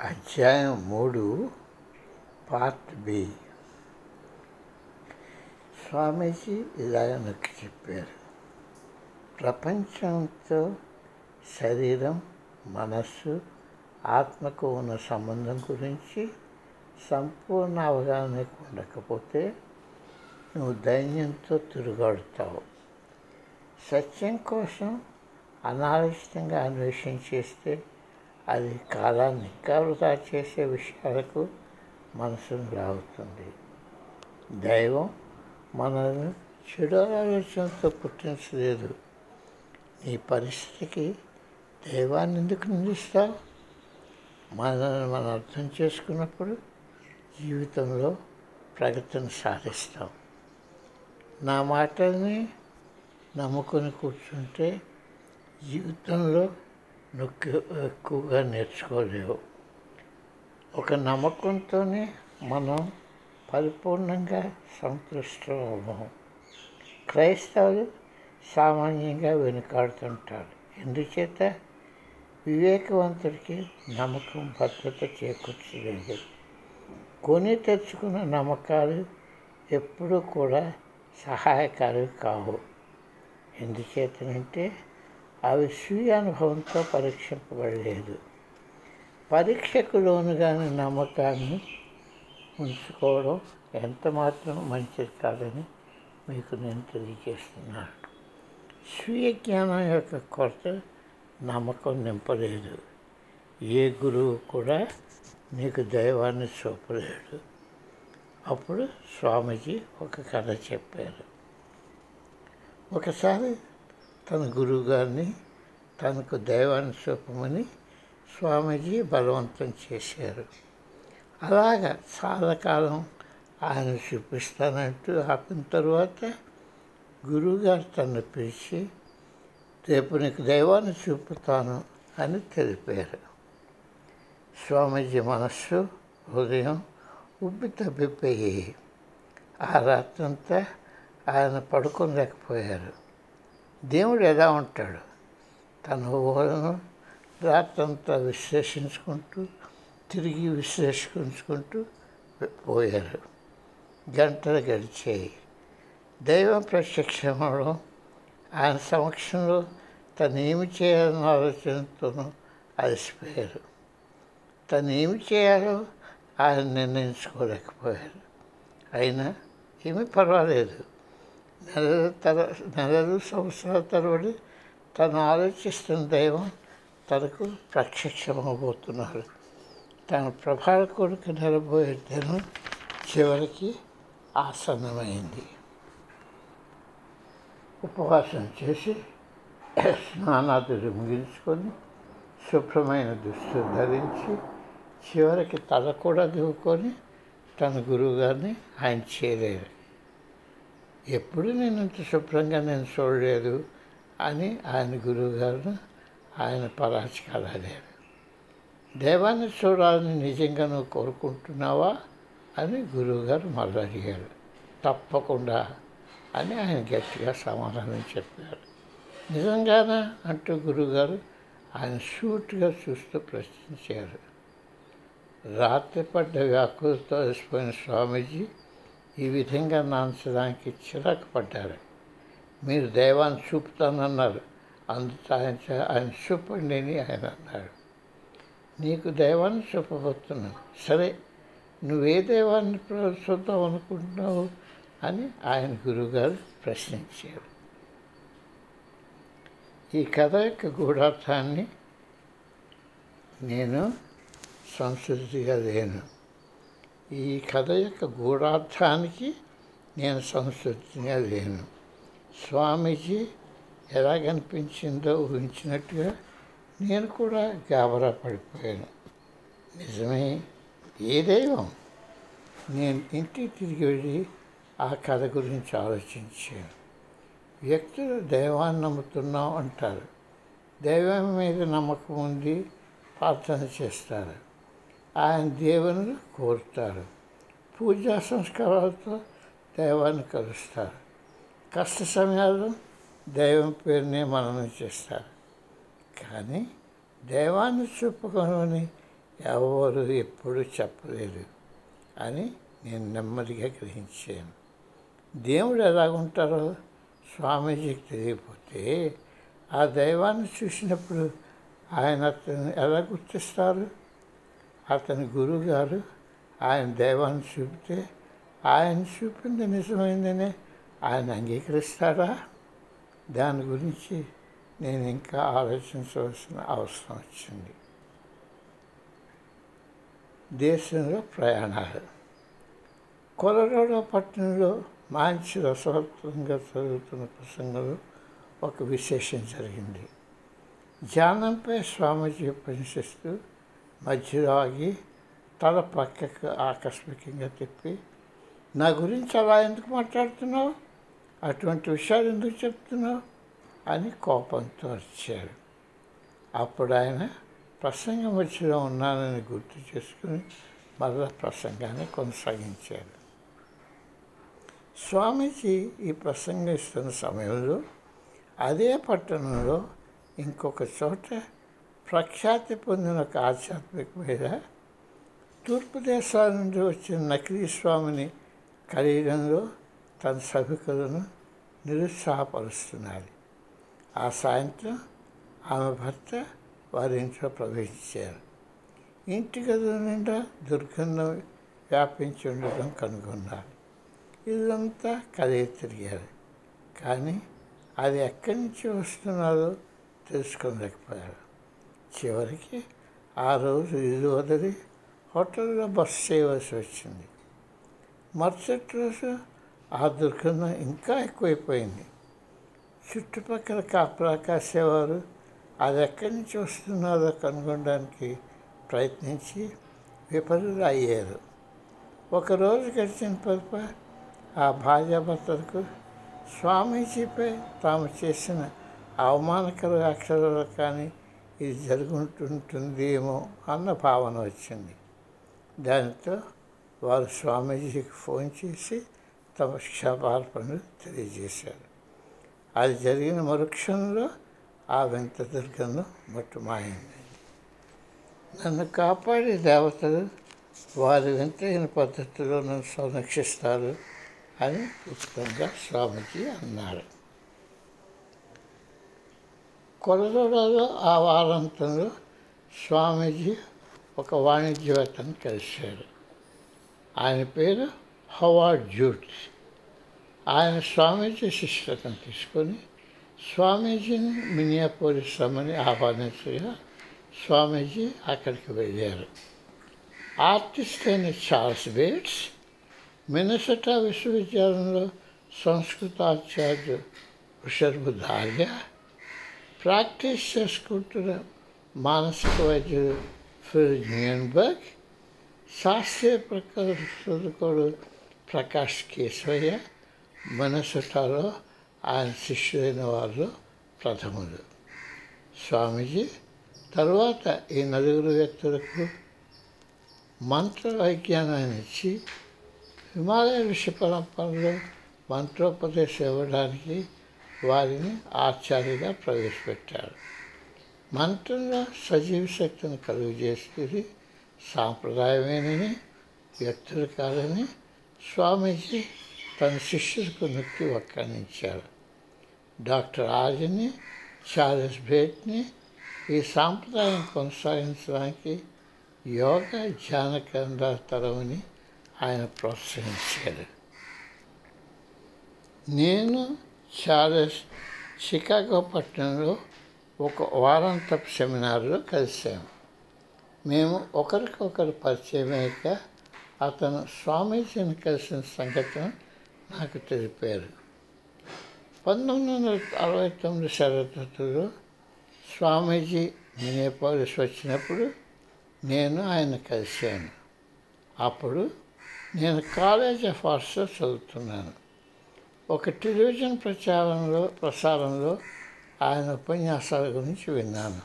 [0.00, 1.50] అధ్యాయం మూడు
[2.52, 3.28] part B.
[5.88, 8.06] స్వామీజీ ఇలాగ నొక్కి చెప్పారు.
[9.40, 10.76] ప్రపంచంతో
[11.60, 12.22] శరీరం
[12.66, 13.40] మనస్సు
[14.06, 16.30] ఆత్మకు ఉన్న సంబంధం గురించి
[17.10, 19.56] సంపూర్ణ అవగాహన ఉండకపోతే
[20.56, 22.62] నువ్వు దైన్యంతో తిరుగాడుతావు.
[23.90, 25.00] సత్యం కోసం
[25.64, 27.82] అనాలోచితంగా అన్వేషణ చేస్తే
[28.48, 31.48] అది కాలాన్ని ఇంకా వృధా చేసే విషయాలకు
[32.14, 33.52] మనసును లాగుతుంది.
[34.60, 35.10] దైవం
[35.74, 36.32] మనల్ని
[36.70, 38.94] చెడు ఆలోచనతో పుట్టించలేదు.
[40.06, 41.14] నీ పరిస్థితికి
[41.92, 43.34] దైవాన్ని ఎందుకు నిందిస్తావు?
[44.52, 46.56] మనల్ని మనం అర్థం చేసుకున్నప్పుడు
[47.40, 48.16] జీవితంలో
[48.78, 50.10] ప్రగతిని సాధిస్తాం
[51.42, 52.48] నా మాటల్ని
[53.36, 54.80] నమ్ముకొని కూర్చుంటే
[55.70, 56.48] జీవితంలో
[57.16, 59.38] నొక్కి ఎక్కువగా నేర్చుకోలేవు.
[60.74, 62.92] ఒక నమ్మకంతోనే మనం
[63.54, 66.10] పరిపూర్ణంగా సంతృష్టం అవ్వము
[67.10, 67.86] క్రైస్తవులు
[68.56, 70.80] సామాన్యంగా వెనుకాడుతుంటారు.
[70.80, 71.42] ఎందుచేత?
[72.46, 73.66] వివేకవంతుడికి
[73.98, 76.18] నమ్మకం భద్రత చేకూర్చలేదు.
[77.24, 79.04] కొని తెచ్చుకున్న నమ్మకాలు
[79.72, 80.72] ఎప్పుడూ కూడా
[81.26, 82.58] సహాయకాలు కావు.
[83.60, 84.72] ఎందుచేతనంటే
[85.44, 88.18] అవి స్వీయ అనుభవంతో పరీక్షింపబడలేదు.
[89.32, 91.60] పరీక్షకు లోనుగాని నమ్మకాన్ని
[92.60, 93.40] ఉంచుకోవడం
[93.74, 95.64] ఎంత మాత్రం మంచిది కాదని
[96.28, 98.06] మీకు నేను తెలియజేస్తున్నాను.
[98.86, 100.80] స్వీయ జ్ఞానం యొక్క కొరత
[101.42, 102.78] నమ్మకం నింపలేదు.
[103.62, 104.86] ఏ గురువు కూడా
[105.52, 107.38] నీకు దైవాన్ని చూపలేడు.
[108.46, 111.36] అప్పుడు స్వామీజీ ఒక కథ చెప్పారు.
[112.94, 113.56] ఒకసారి
[114.30, 115.34] తన గురువుగారిని
[116.02, 117.64] తనకు దైవాన్ని చూపమని
[118.38, 120.44] స్వామీజీ బలవంతం చేశారు.
[121.42, 123.04] అలాగా చాలా కాలం
[123.62, 126.24] ఆయన చూపిస్తానంటూ ఆపిన తర్వాత
[127.26, 128.88] గురువుగారు తను పిలిచి
[129.88, 131.84] రేపు నీకు దైవాన్ని చూపుతాను
[132.18, 133.18] అని తెలిపారు.
[134.66, 135.88] స్వామీజీ మనస్సు
[136.28, 136.82] హృదయం
[137.42, 138.74] ఉబ్బి తబ్బిపోయాయి
[139.60, 140.66] ఆ రాత్రంతా
[141.28, 143.05] ఆయన పడుకోలేకపోయారు.
[143.84, 144.98] దేవుడు ఎలా ఉంటాడు?
[145.86, 146.80] తన ఊహలను
[147.42, 149.46] రాత్రంతా విశ్లేషించుకుంటూ
[150.10, 151.84] తిరిగి విశ్లేషించుకుంటూ
[152.68, 153.18] పోయారు
[154.10, 155.32] గంటలు గడిచాయి.
[156.22, 157.78] దైవం ప్రత్యక్షమవడం
[158.54, 159.64] ఆయన సమక్షంలో
[160.20, 162.32] తను ఏమి చేయాలన్న ఆలోచనతోనూ
[162.78, 163.60] అలసిపోయారు
[164.72, 165.86] తను ఏమి చేయాలో
[166.40, 168.20] ఆయన నిర్ణయించుకోలేకపోయారు
[168.92, 169.34] అయినా
[169.86, 170.95] ఏమీ పర్వాలేదు.
[171.66, 172.36] నెలల తర
[172.76, 174.34] నెలలు సంవత్సరాల తరబడి
[174.98, 176.50] తను ఆలోచిస్తున్న దైవం
[177.10, 177.44] తనకు
[177.74, 179.22] ప్రత్యక్షమవబోతున్నారు.
[180.10, 182.40] తన ప్రభావ కొడుకు నిలబోయే దినం
[183.08, 183.74] చివరికి
[184.36, 185.44] ఆసన్నమైంది.
[187.84, 188.94] ఉపవాసం చేసి
[190.04, 191.70] స్నానాదులు ముగించుకొని
[192.46, 194.32] శుభ్రమైన దుస్తులు ధరించి
[195.06, 196.90] చివరికి తల కూడా దువ్వుకొని
[197.60, 199.75] తన గురువుగారిని ఆయన చేరారు
[201.08, 203.64] ఎప్పుడు నేను ఇంత శుభ్రంగా నేను చూడలేదు
[204.20, 205.76] అని ఆయన గురువుగారు
[206.38, 207.96] ఆయన పరాచకాలాడారు
[208.98, 211.96] దేవాన్ని చూడాలని నిజంగా నువ్వు కోరుకుంటున్నావా
[212.58, 214.26] అని గురువుగారు మళ్ళీ అడిగారు.
[214.84, 215.68] తప్పకుండా
[216.34, 218.56] అని ఆయన గట్టిగా సమాధానం చెప్పారు.
[219.32, 220.14] నిజంగానా?
[220.26, 221.18] అంటూ గురువుగారు
[221.76, 224.18] ఆయన సూట్గా చూస్తూ ప్రశ్నించారు.
[225.58, 228.46] రాత్రి పడ్డ వ్యాకులతో వేసిపోయిన స్వామీజీ
[229.18, 231.74] ఈ విధంగా నాంచడానికి చిరాకు పడ్డారు
[232.64, 234.40] మీరు దైవాన్ని చూపుతానన్నారు.
[234.90, 237.86] అందుకు ఆయన ఆయన చూపండి అని ఆయన అన్నాడు.
[238.82, 240.54] నీకు దైవాన్ని చూపబోతున్నాను.
[240.88, 241.18] సరే
[241.84, 242.78] నువ్వే దైవాన్ని
[243.12, 244.48] చూద్దాం అనుకుంటున్నావు
[245.02, 247.56] అని ఆయన గురువుగారు ప్రశ్నించారు.
[249.96, 251.66] ఈ కథ యొక్క గూఢార్థాన్ని
[253.42, 253.92] నేను
[254.78, 256.15] సంస్కృతిగా లేను.
[257.12, 259.34] ఈ కథ యొక్క గూఢార్థానికి
[259.98, 261.64] నేను సంస్కృతిగా లేను.
[262.48, 263.26] స్వామీజీ
[263.92, 266.16] ఎలా కనిపించిందో ఊహించినట్టుగా
[266.80, 268.86] నేను కూడా గాబరా పడిపోయాను
[269.76, 270.42] నిజమే
[271.00, 271.70] ఏ దైవం?
[272.70, 274.26] నేను ఇంటికి తిరిగి వెళ్ళి
[274.80, 276.68] ఆ కథ గురించి ఆలోచించాను.
[277.62, 280.02] వ్యక్తులు దైవాన్ని నమ్ముతున్నాం అంటారు.
[280.82, 282.66] దైవం మీద నమ్మకం ఉంది
[283.20, 284.45] ప్రార్థన చేస్తారు.
[285.16, 287.04] ఆయన దేవుని కోరుతారు.
[287.80, 289.20] పూజా సంస్కారాలతో
[289.78, 291.06] దైవాన్ని కలుస్తారు.
[291.74, 292.68] కష్ట సమయాల్లో
[293.28, 295.24] దైవం పేరునే మననం చేస్తారు.
[296.22, 296.66] కానీ
[297.24, 298.88] దైవాన్ని చెప్పుకోనని
[299.44, 301.44] ఎవరు ఎప్పుడు చెప్పలేరు
[302.22, 302.52] అని
[302.84, 304.66] నేను నెమ్మదిగా గ్రహించాను.
[305.36, 306.72] దేవుడు ఎలాగుంటారో
[307.36, 309.14] స్వామీజీకి తెలియకపోతే
[309.72, 311.30] ఆ దైవాన్ని చూసినప్పుడు
[311.92, 314.05] ఆయన అతను ఎలా గుర్తిస్తారు?
[314.90, 316.02] అతని గురువుగారు
[316.62, 318.08] ఆయన దైవాన్ని చూపితే
[318.66, 320.54] ఆయన చూపింది నిజమైందనే
[321.02, 322.38] ఆయన అంగీకరిస్తాడా?
[323.30, 324.24] దాని గురించి
[324.80, 327.74] నేను ఇంకా ఆలోచించవలసిన అవసరం వచ్చింది.
[330.52, 332.00] దేశంలో ప్రయాణాలు.
[333.38, 337.96] కొలరాడో పట్టణంలో మంచి రసవత్వంగా చదువుతున్న ప్రసంగంలో
[338.62, 340.08] ఒక విశేషం జరిగింది.
[341.04, 343.38] ధ్యానంపై స్వామీజీ ఉపన్యసిస్తూ
[344.02, 344.98] మధ్యలో ఆగి
[345.62, 347.98] తల పక్కకు ఆకస్మికంగా తిప్పి
[348.76, 350.74] నా గురించి అలా ఎందుకు మాట్లాడుతున్నావు?
[351.42, 353.22] అటువంటి విషయాలు ఎందుకు చెప్తున్నావు?
[353.90, 355.50] అని కోపంతో వచ్చారు
[356.54, 357.28] అప్పుడు ఆయన
[357.82, 360.42] ప్రసంగం మధ్యలో ఉన్నానని గుర్తు చేసుకుని
[361.00, 363.16] మరలా ప్రసంగాన్ని కొనసాగించారు.
[365.08, 367.82] స్వామీజీ ఈ ప్రసంగం ఇస్తున్న సమయంలో
[368.60, 369.88] అదే పట్టణంలో
[370.38, 371.42] ఇంకొక చోట
[372.10, 374.60] ప్రఖ్యాతి పొందిన ఒక ఆధ్యాత్మికమైన
[375.66, 378.30] తూర్పు దేశాల నుండి వచ్చిన నకిలీ స్వామిని
[378.90, 379.68] కలియడంలో
[380.24, 381.24] తన సభికులను
[381.86, 383.24] నిరుత్సాహపరుస్తున్నారు.
[384.18, 384.98] ఆ సాయంత్రం
[385.70, 386.46] ఆమె భర్త
[386.94, 388.36] వారి ఇంట్లో ప్రవేశించారు.
[389.30, 391.30] ఇంటి గదుల నిండా దుర్గంధం
[391.90, 393.76] వ్యాపించి ఉండడం కనుగొన్నారు.
[394.50, 396.26] ఇదంతా కదిలి తిరిగారు.
[397.02, 397.42] కానీ
[397.98, 399.76] అది ఎక్కడి నుంచి వస్తున్నారో
[400.30, 401.45] తెలుసుకోలేకపోయారు.
[402.16, 402.84] చివరికి
[403.38, 404.76] ఆ రోజు ఇల్లు వదిలి
[405.34, 407.28] హోటల్లో బస్సు చేయవలసి వచ్చింది.
[408.36, 409.38] మరుసటి రోజు
[409.92, 412.06] ఆ దుర్గంధం ఇంకా ఎక్కువైపోయింది.
[413.10, 415.22] చుట్టుపక్కల కాపలా కాసేవారు
[415.80, 418.38] అది ఎక్కడి నుంచి వస్తున్నారో కనుగొనడానికి
[418.90, 419.70] ప్రయత్నించి
[420.32, 421.38] విపరీత అయ్యారు.
[422.32, 423.88] ఒకరోజు గడిచిన పరప
[424.58, 425.82] ఆ భార్యాభర్తలకు
[426.60, 428.70] స్వామీజీపై తాము చేసిన
[429.18, 431.12] అవమానకర వ్యాఖ్యలు కానీ
[431.60, 434.94] ఇది జరుగుతుంటుందేమో అన్న భావన వచ్చింది.
[435.80, 436.40] దానితో
[437.02, 439.02] వారు స్వామీజీకి ఫోన్ చేసి
[439.60, 441.96] తమ క్షపార్పణలు తెలియజేశారు.
[442.76, 444.30] అది జరిగిన మరుక్షణంలో
[444.90, 446.98] ఆ వింత దుర్గంధం మట్టుమాయింది.
[448.66, 450.28] నన్ను కాపాడే దేవతలు
[450.96, 453.96] వారి వింతైన పద్ధతిలో నన్ను సంరక్షిస్తారు
[454.60, 457.15] అని క్లుప్తంగా స్వామీజీ అన్నారు.
[460.06, 462.10] కొలరోడలో ఆ వారాంతంలో
[462.86, 463.54] స్వామీజీ
[464.18, 466.04] ఒక వాణిజ్యవేత్తను కలిశారు.
[467.18, 467.88] ఆయన పేరు
[468.30, 469.50] హవార్డ్ జూట్స్
[470.48, 472.74] ఆయన స్వామీజీ శిష్యతను తీసుకొని
[473.54, 476.76] స్వామీజీని మినియాపోలిస్ రమ్మని ఆహ్వానించగా
[477.46, 479.26] స్వామీజీ అక్కడికి వెళ్ళారు.
[480.42, 482.42] ఆర్టిస్ట్ అయిన చార్ల్స్ బేట్స్
[483.32, 485.08] మినసటా విశ్వవిద్యాలయంలో
[485.64, 486.94] సంస్కృతాచార్య
[487.64, 488.80] హుషర్బు దార్యా
[489.86, 491.32] ప్రాక్టీస్ చేసుకుంటున్న
[491.94, 493.16] మానసిక వైద్యుడు
[493.66, 494.86] ఫిల్ న్యూన్బర్గ్
[495.70, 497.84] శాస్త్రీయ ప్రకాశకుడు
[498.52, 499.70] ప్రకాష్ కేశవయ్య
[500.58, 501.44] మనసటాలో
[502.04, 503.46] ఆయన శిష్యులైన వారు
[504.02, 504.60] ప్రథములు
[505.68, 506.24] స్వామీజీ
[506.96, 509.04] తరువాత ఈ నలుగురు వ్యక్తులకు
[510.46, 512.12] మంత్ర వైజ్ఞానాన్ని ఇచ్చి
[513.12, 514.74] హిమాలయ ఋషి పరంపరలో
[515.30, 516.96] మంత్రోపదేశం ఇవ్వడానికి
[517.64, 520.10] వారిని ఆచార్యుగా ప్రవేశపెట్టారు.
[521.12, 524.06] మంత్రంలో సజీవ శక్తిని కలుగు చేసేది
[524.74, 525.96] సాంప్రదాయమేనని
[526.60, 527.64] వ్యక్తులు కాదని
[528.34, 529.04] స్వామీజీ
[529.60, 531.82] తన శిష్యులకు నొక్కి వక్కానించారు
[532.82, 533.90] డాక్టర్ ఆర్యని
[534.58, 535.64] చార్లెస్ భేట్ని
[536.30, 538.60] ఈ సాంప్రదాయం కొనసాగించడానికి
[539.26, 541.60] యోగ ధ్యాన కేంద్రాల తరమని
[542.22, 543.66] ఆయన ప్రోత్సహించారు.
[545.90, 546.56] నేను
[546.94, 547.62] చార్లెస్
[548.20, 549.56] షికాగో పట్టణంలో
[550.20, 552.76] ఒక వారాంతపు సెమినార్లో కలిశాము
[553.68, 555.96] మేము ఒకరికొకరు పరిచయం అయ్యాక
[556.64, 559.12] అతను స్వామీజీని కలిసిన సంఘటన
[559.70, 560.86] నాకు తెలిపారు.
[562.06, 564.68] పంతొమ్మిది వందల అరవై తొమ్మిది శరదత్తులో
[565.58, 568.10] స్వామీజీ మినేపాలిస్ వచ్చినప్పుడు
[568.86, 570.28] నేను ఆయన కలిశాను.
[571.20, 571.70] అప్పుడు
[572.34, 574.85] నేను కాలేజ్ ఆఫ్ ఆర్ట్స్లో చదువుతున్నాను.
[575.70, 578.38] ఒక టెలివిజన్ ప్రచారంలో ప్రసారంలో
[579.02, 581.00] ఆయన ఉపన్యాసాల గురించి విన్నాను.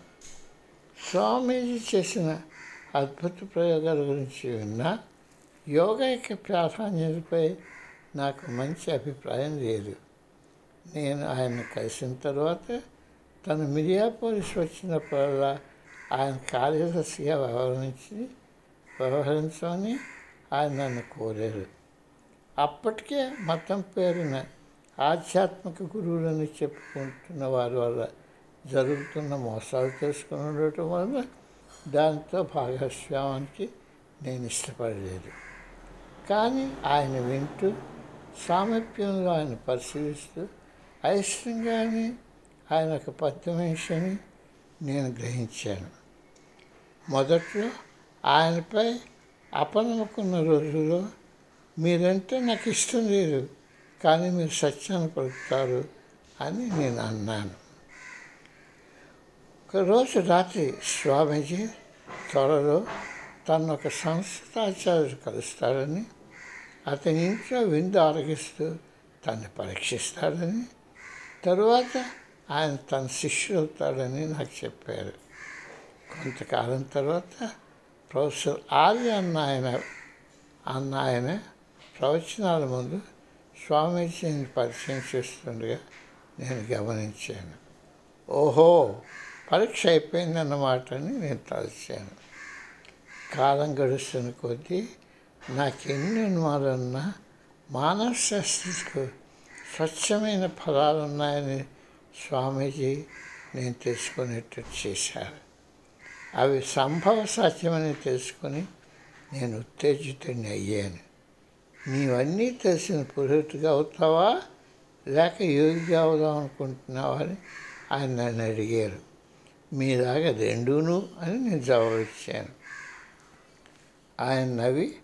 [1.12, 2.42] స్వామీజీ చేసిన
[2.96, 5.00] అద్భుత ప్రయోగాల గురించి విన్నా
[5.70, 7.56] యోగా యొక్క ప్రాధాన్యతపై
[8.16, 9.96] నాకు మంచి అభిప్రాయం లేదు.
[10.96, 12.82] నేను ఆయన కలిసిన తర్వాత
[13.48, 15.60] తను మిరియాపోలిస్ వచ్చినప్పుడల్లా
[16.14, 18.18] ఆయన కార్యదర్శిగా వ్యవహరించి
[19.00, 20.00] వ్యవహరించమని
[20.54, 21.81] ఆయన నన్ను కోరారు.
[22.60, 24.46] అప్పటికే మతం పేరున
[25.00, 28.08] ఆధ్యాత్మిక గురువులని చెప్పుకుంటున్న వారి వల్ల
[28.68, 31.24] జరుగుతున్న మోసాలు తెలుసుకుని ఉండటం వల్ల
[31.88, 33.70] దాంతో భాగస్వామానికి
[34.22, 35.32] నేను ఇష్టపడలేదు.
[36.30, 37.74] కానీ ఆయన వింటూ
[38.48, 40.48] సామీప్యంలో ఆయన పరిశీలిస్తూ
[41.04, 42.14] అయిష్టంగానే
[42.72, 44.18] ఆయన ఒక పద్యమేషని
[44.82, 45.88] నేను గ్రహించాను.
[47.10, 47.70] మొదట్లో
[48.26, 49.00] ఆయనపై
[49.54, 51.06] అపనమ్మకున్న రోజుల్లో
[51.80, 53.50] మీరంటే నాకు ఇష్టం లేదు
[54.04, 55.84] కానీ మీరు సత్యాన్ని పలుకుతారు
[56.42, 57.52] అని నేను అన్నాను.
[59.68, 61.68] ఒకరోజు రాత్రి స్వామీజీ
[62.32, 62.88] త్వరలో
[63.50, 66.06] తను ఒక సంస్థాచార్యుడు కలుస్తాడని
[66.88, 68.76] అతని ఇంట్లో విందు ఆరగిస్తూ
[69.28, 70.64] తను పరీక్షిస్తాడని
[71.44, 72.06] తరువాత
[72.52, 75.14] ఆయన తన శిష్యుడు అవుతాడని నాకు చెప్పారు.
[76.14, 77.52] కొంతకాలం తర్వాత
[78.14, 79.80] ప్రొఫెసర్ ఆర్య అన్న ఆయన
[80.68, 81.40] అన్న ఆయన
[82.00, 83.02] ప్రవచనాల ముందు
[83.68, 85.78] స్వామీజీని పరిచయం చేస్తుండగా
[86.40, 87.54] నేను గమనించాను.
[88.32, 89.02] ఓహో
[89.52, 92.22] పరీక్ష అయిపోయిందన్నమాట అని నేను తలచాను.
[93.36, 94.88] కాలం గడుస్తున్న కొద్దీ
[95.50, 97.14] నాకెన్ని అనుమానాలున్నా
[97.72, 99.08] మానవ శాస్త్రకు
[99.76, 101.66] స్వచ్ఛమైన ఫలాలు ఉన్నాయని
[102.28, 103.04] స్వామీజీ
[103.56, 105.52] నేను తెలుసుకునేట్టు చేశారు.
[106.36, 108.66] అవి సంభవ సాధ్యమని తెలుసుకొని
[109.34, 111.11] నేను ఉత్తేజితుడిని అయ్యాను.
[111.88, 114.42] నీవన్నీ తెలిసిన పురోహితుగా అవుతావా?
[115.08, 117.36] లేక యోగిగా అవుదాం అనుకుంటున్నావా అని
[117.92, 119.00] ఆయన నన్ను అడిగారు.
[119.74, 122.48] మీలాగా రెండూను అని నేను జవాబు ఇచ్చాను.
[124.20, 124.96] ఆయన నవ్వి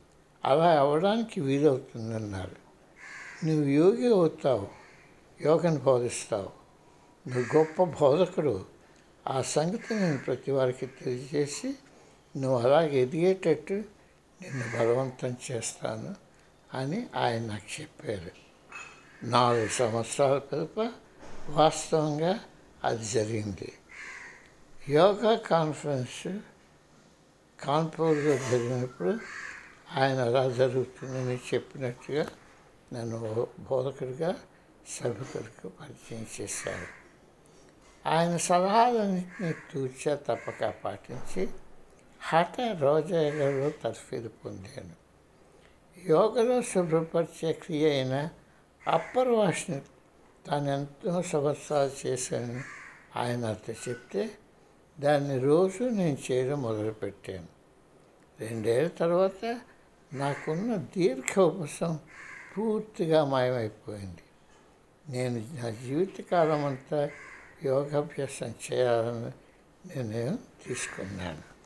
[0.46, 2.55] అలా అవ్వడానికి వీలవుతుందన్నారు.
[3.46, 4.67] నువ్వు యోగి అవుతావు
[5.41, 6.50] యోగను బోధిస్తావు.
[7.29, 8.65] నువ్వు గొప్ప బోధకుడు.
[9.27, 11.74] ఆ సంగతి నేను ప్రతి వారికి తెలియజేసి
[12.38, 16.26] నువ్వు అలాగే ఎదిగేటట్టు నిన్ను బలవంతం చేస్తాను.
[16.77, 18.31] అని ఆయన నాకు చెప్పారు.
[19.24, 20.91] నాలుగు సంవత్సరాల పిదప
[21.50, 22.39] వాస్తవంగా
[22.84, 23.74] అది జరిగింది.
[24.89, 26.38] యోగా కాన్ఫరెన్స్
[27.63, 29.19] కాన్పూర్లో జరిగినప్పుడు
[29.98, 32.25] ఆయన అలా జరుగుతుందని చెప్పినట్టుగా
[32.93, 34.36] నన్ను బోధకుడిగా
[34.88, 36.98] సభకుడికి పరిచయం చేశారు.
[38.10, 41.50] ఆయన సలహాలన్నింటినీ తూచా తప్పక పాటించి
[42.22, 45.07] హఠ రోజాగారు తర్ఫీదు పొందాను.
[46.06, 48.30] యోగలో శుభ్రపరిచే క్రియ అయిన
[48.88, 49.82] అప్పర్ వాష్ని
[50.48, 52.62] తాను ఎంతో సంవత్సరాలు చేశానని
[53.16, 54.32] ఆయన అతను చెప్తే
[55.00, 57.48] దాన్ని రోజు నేను చేయడం మొదలుపెట్టాను.
[58.39, 59.60] రెండేళ్ళ తర్వాత
[60.13, 62.00] నాకున్న దీర్ఘ ఉపసం
[62.58, 64.24] పూర్తిగా మాయమైపోయింది.
[65.10, 67.10] నేను నా జీవితకాలం అంతా
[67.63, 69.32] యోగాభ్యాసం చేయాలని
[69.96, 71.57] నిర్ణయం తీసుకున్నాను.